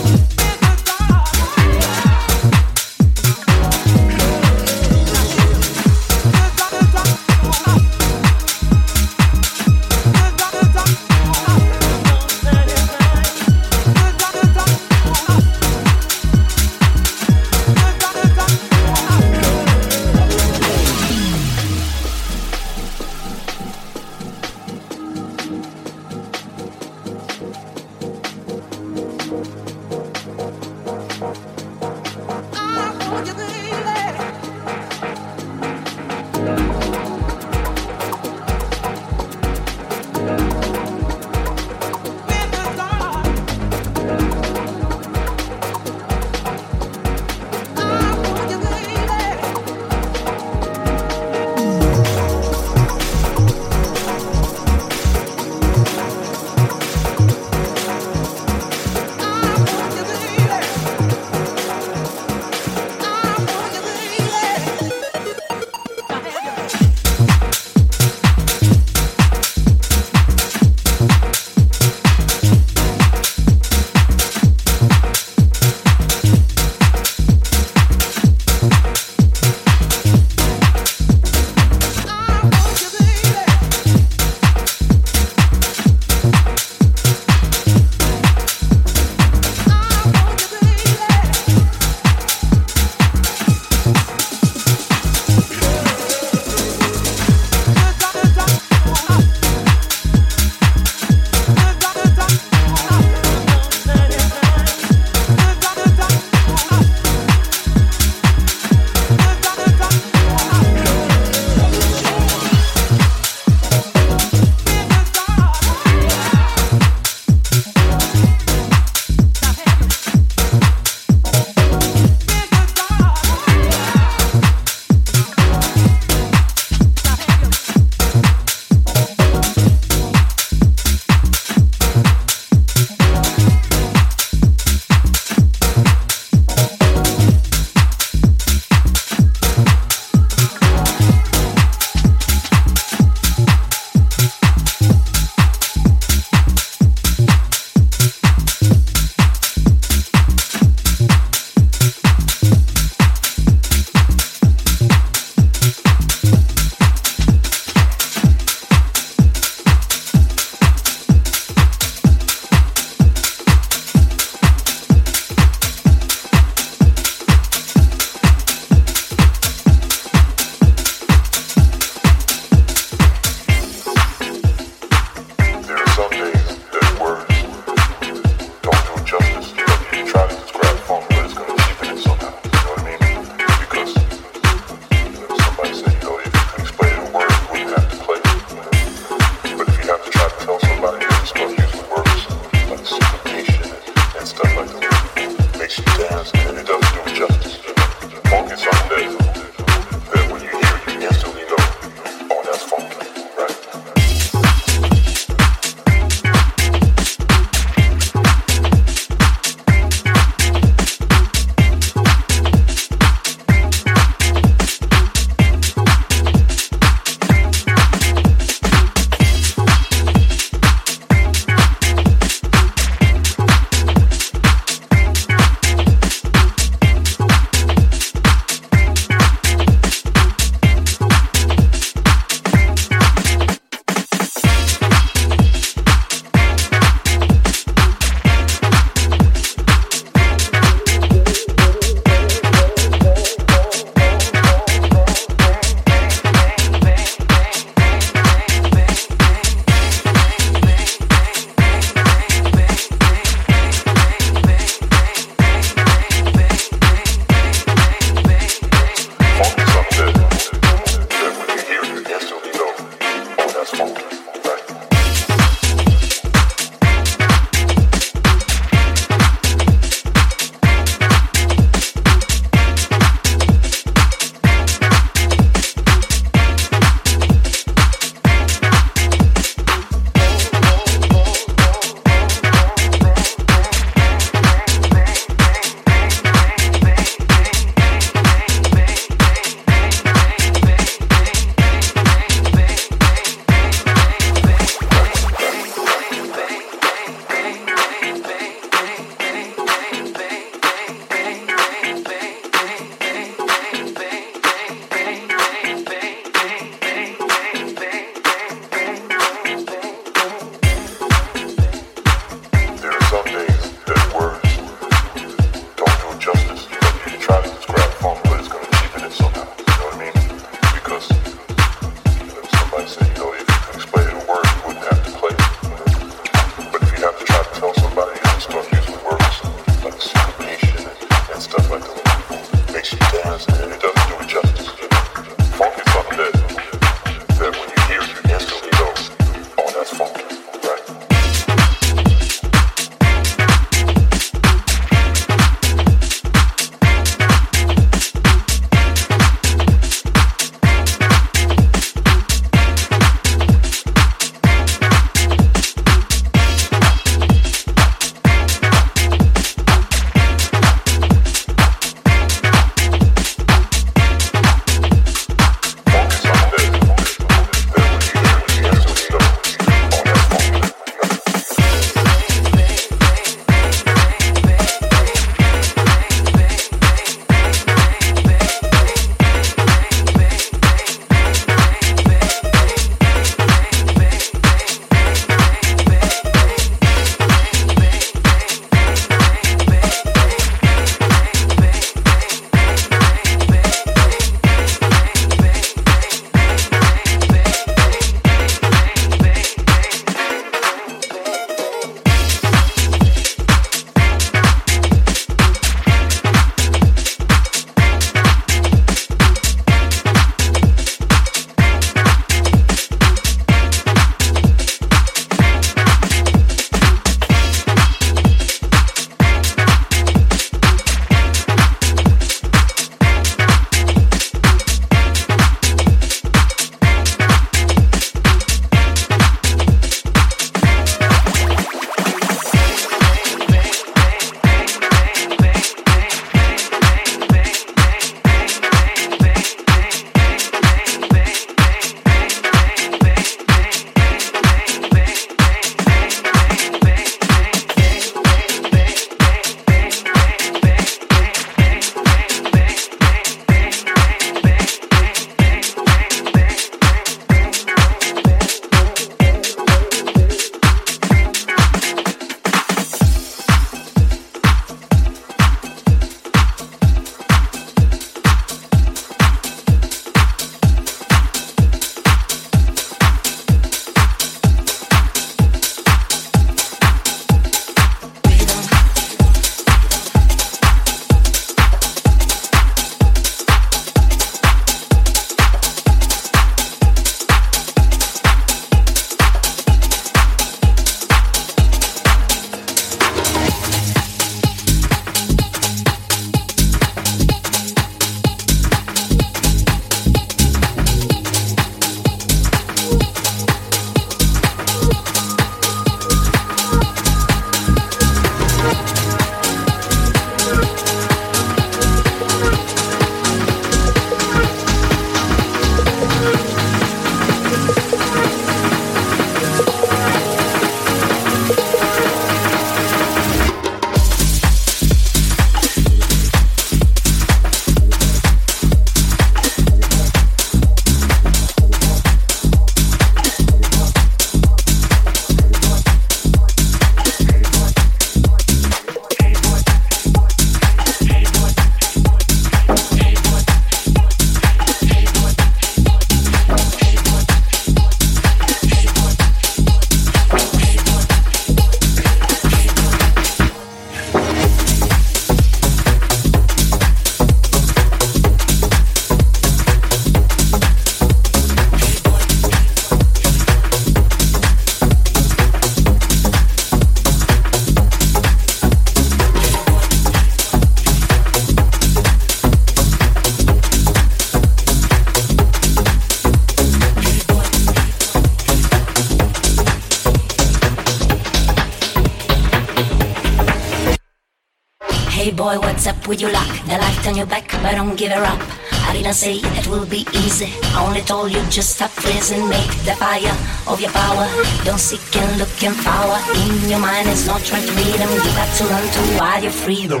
[586.08, 586.48] with your luck.
[586.64, 588.40] The light on your back, but don't give her up.
[588.88, 590.48] I didn't say it will be easy.
[590.74, 593.36] I only told you just stop freezing, make the fire
[593.68, 594.26] of your power.
[594.64, 596.16] Don't seek and look and power.
[596.44, 598.08] In your mind It's not trying to read them.
[598.10, 600.00] You got to learn to wild your freedom.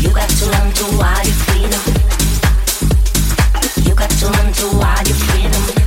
[0.00, 1.82] You got to learn to wild your freedom.
[3.84, 5.77] You got to learn to wild your freedom.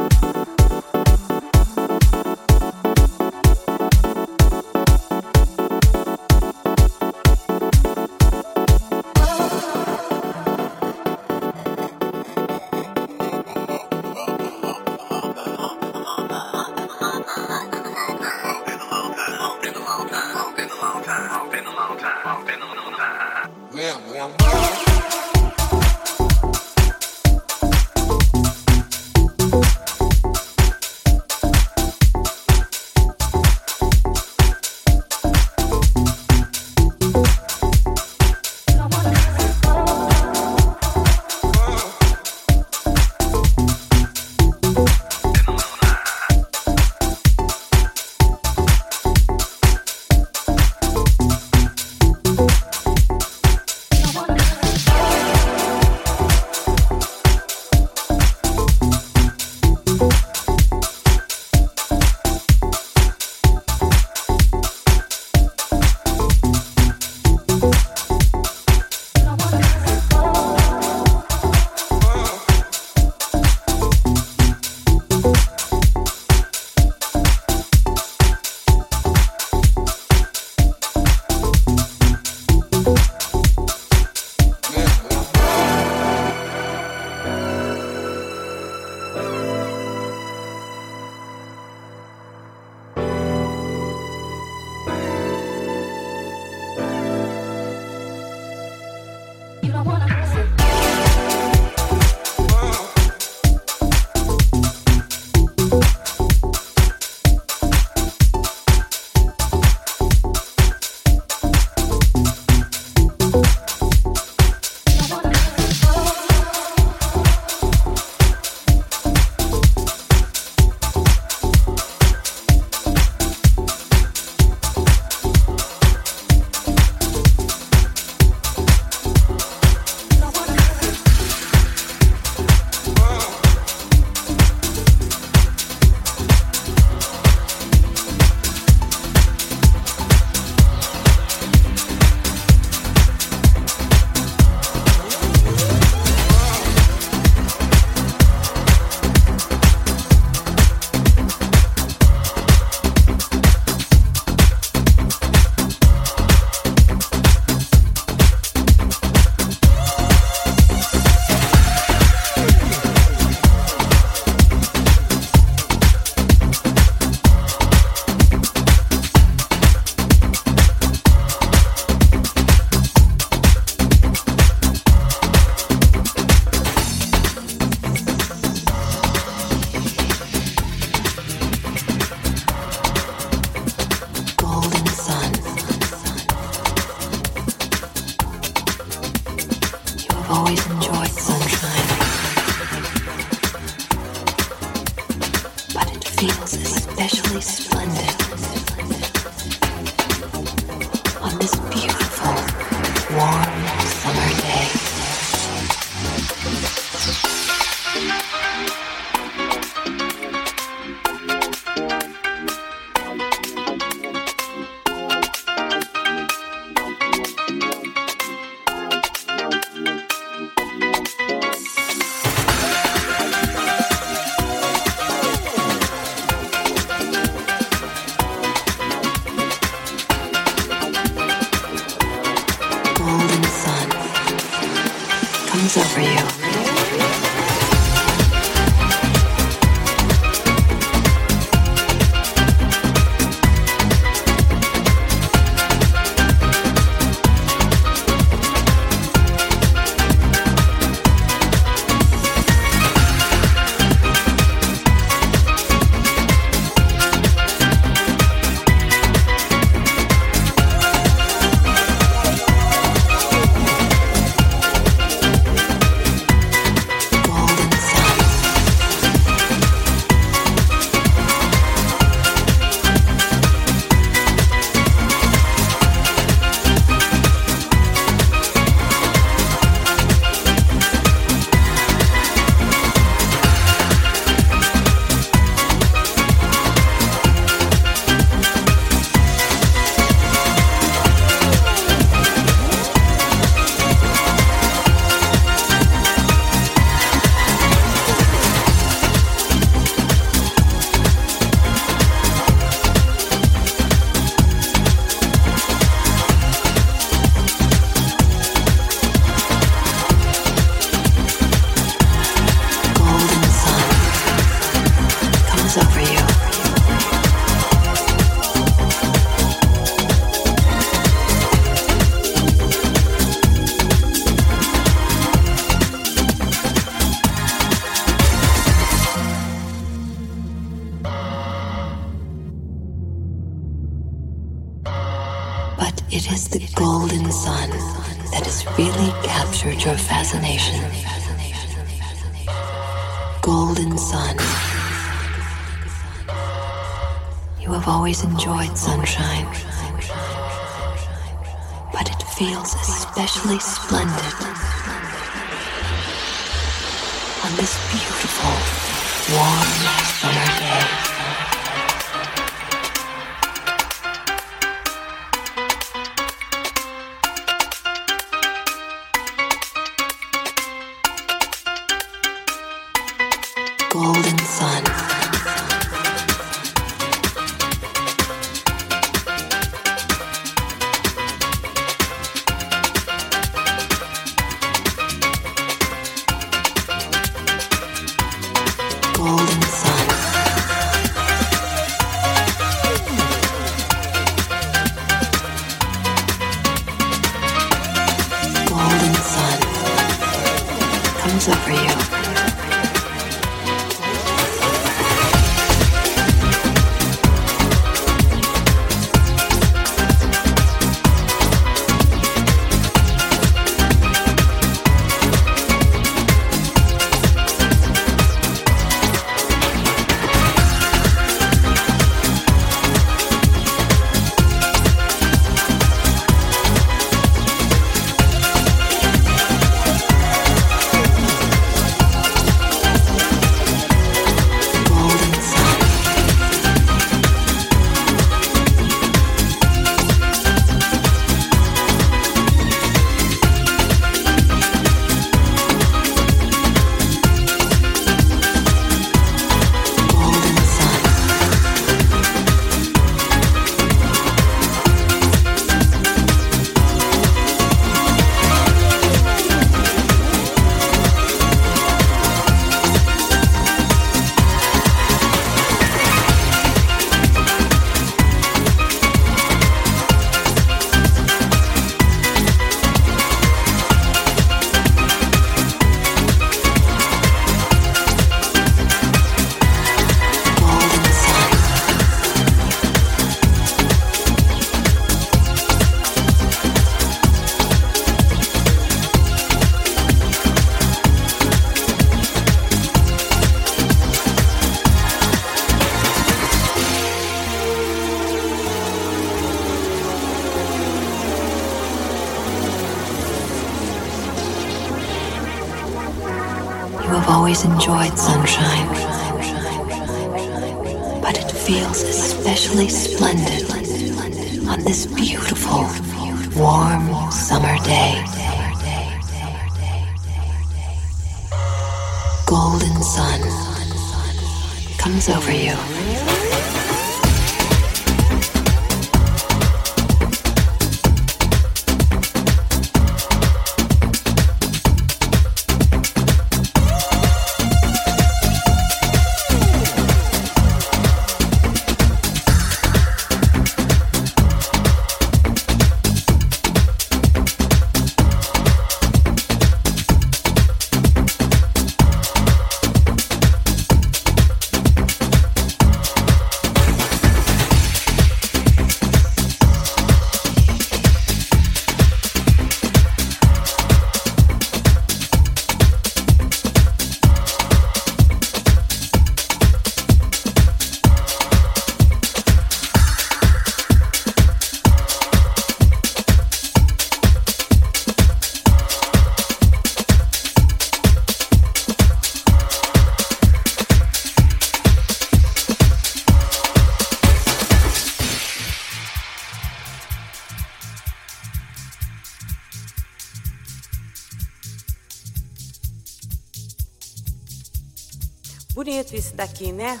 [599.72, 600.00] Assim, né?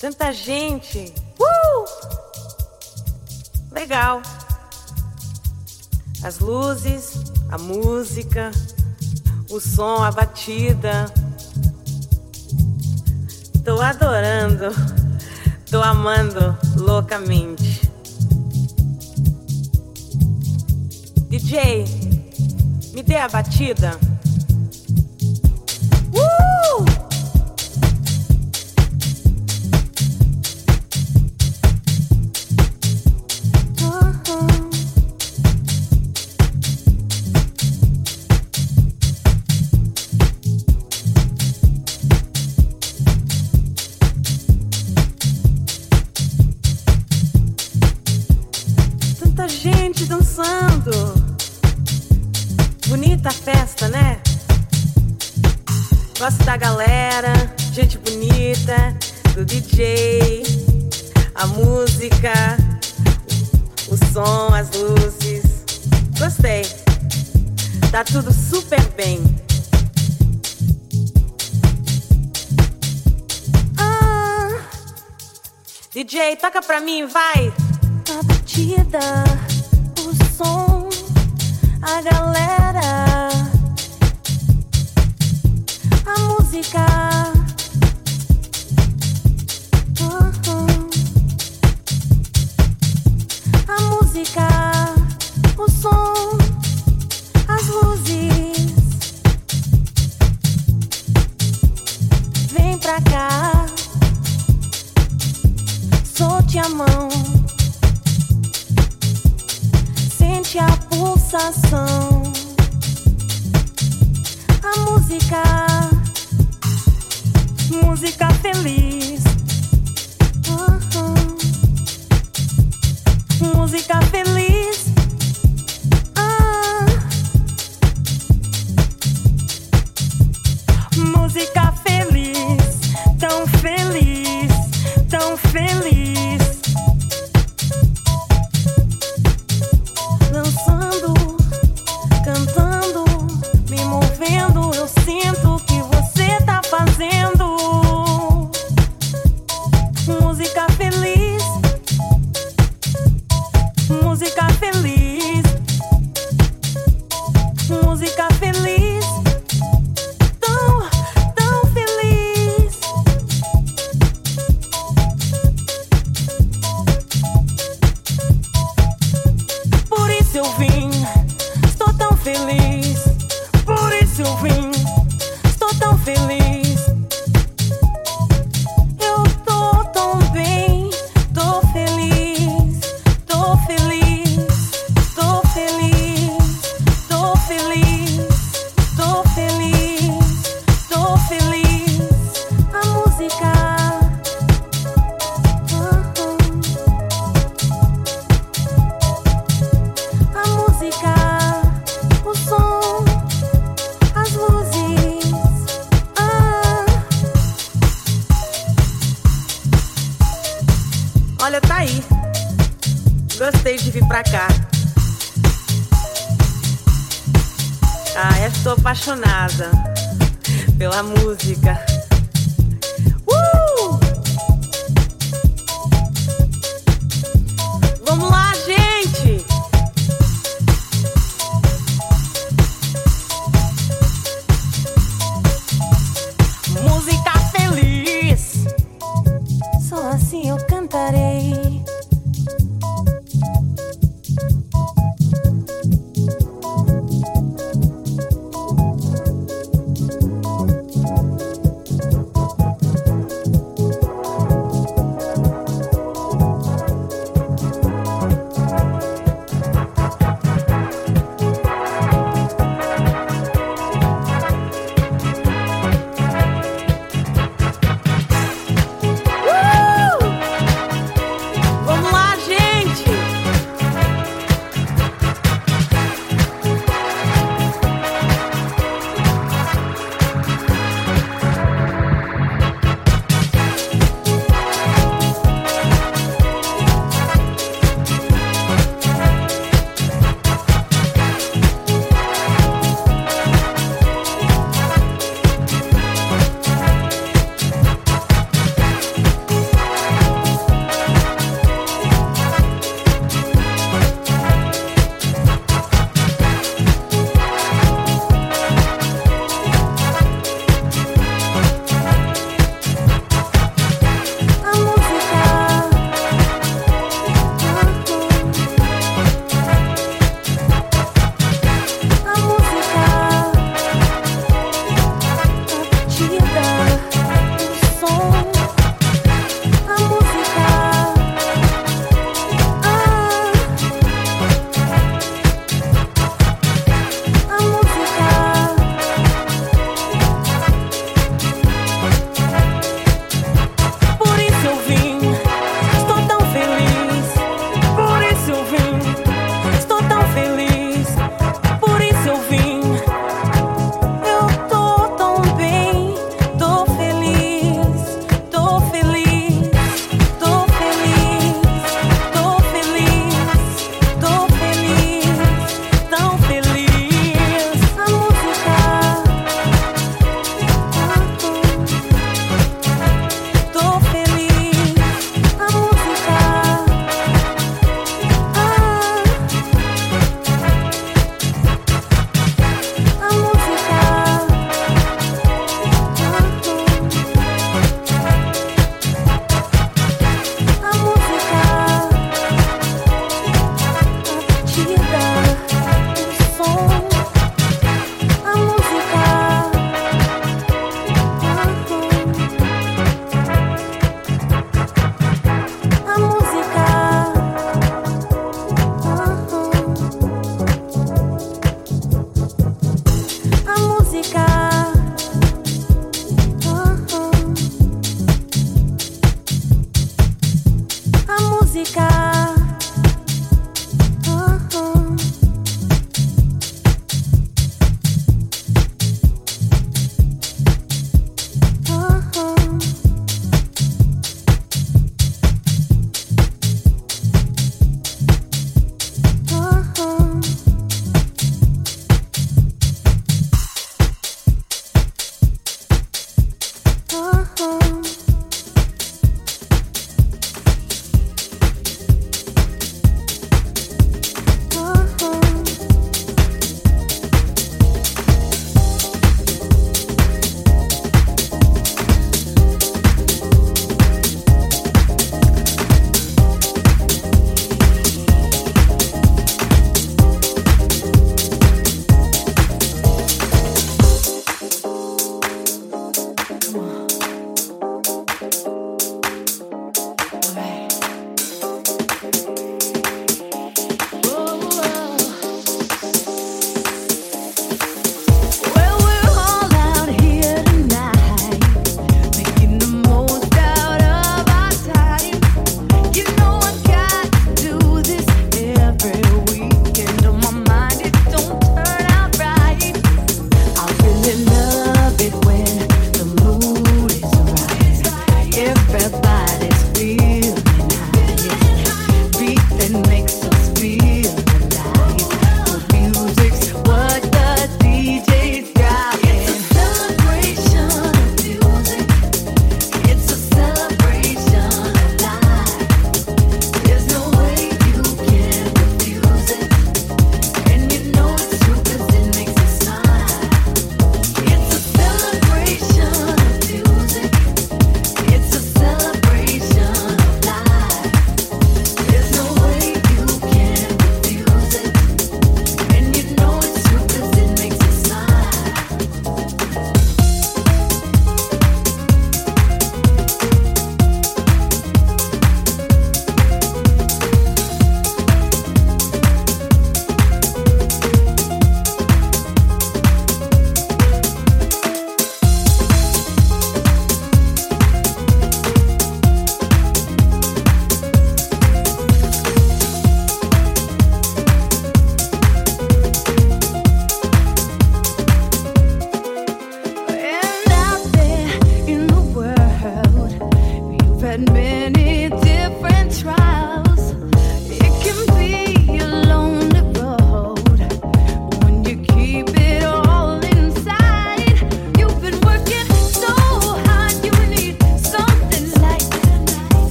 [0.00, 1.12] Tanta gente.
[1.38, 1.84] Uh!
[3.72, 4.22] Legal.
[6.22, 7.14] As luzes,
[7.50, 8.50] a música,
[9.50, 11.06] o som, a batida.
[13.64, 14.66] Tô adorando.
[15.70, 17.88] Tô amando loucamente.
[21.28, 21.84] DJ,
[22.92, 23.98] me dê a batida.
[49.60, 50.90] gente dançando.
[52.86, 54.18] Bonita festa, né?
[56.18, 57.30] Gosto da galera,
[57.72, 58.96] gente bonita,
[59.34, 60.42] do DJ,
[61.34, 62.32] a música,
[63.88, 65.64] o som, as luzes.
[66.18, 66.62] Gostei.
[67.90, 69.22] Tá tudo super bem.
[73.76, 74.58] Ah,
[75.92, 77.52] DJ, toca pra mim, vai!
[78.10, 78.98] A tá batida
[80.40, 80.88] som,
[81.82, 83.29] a galera.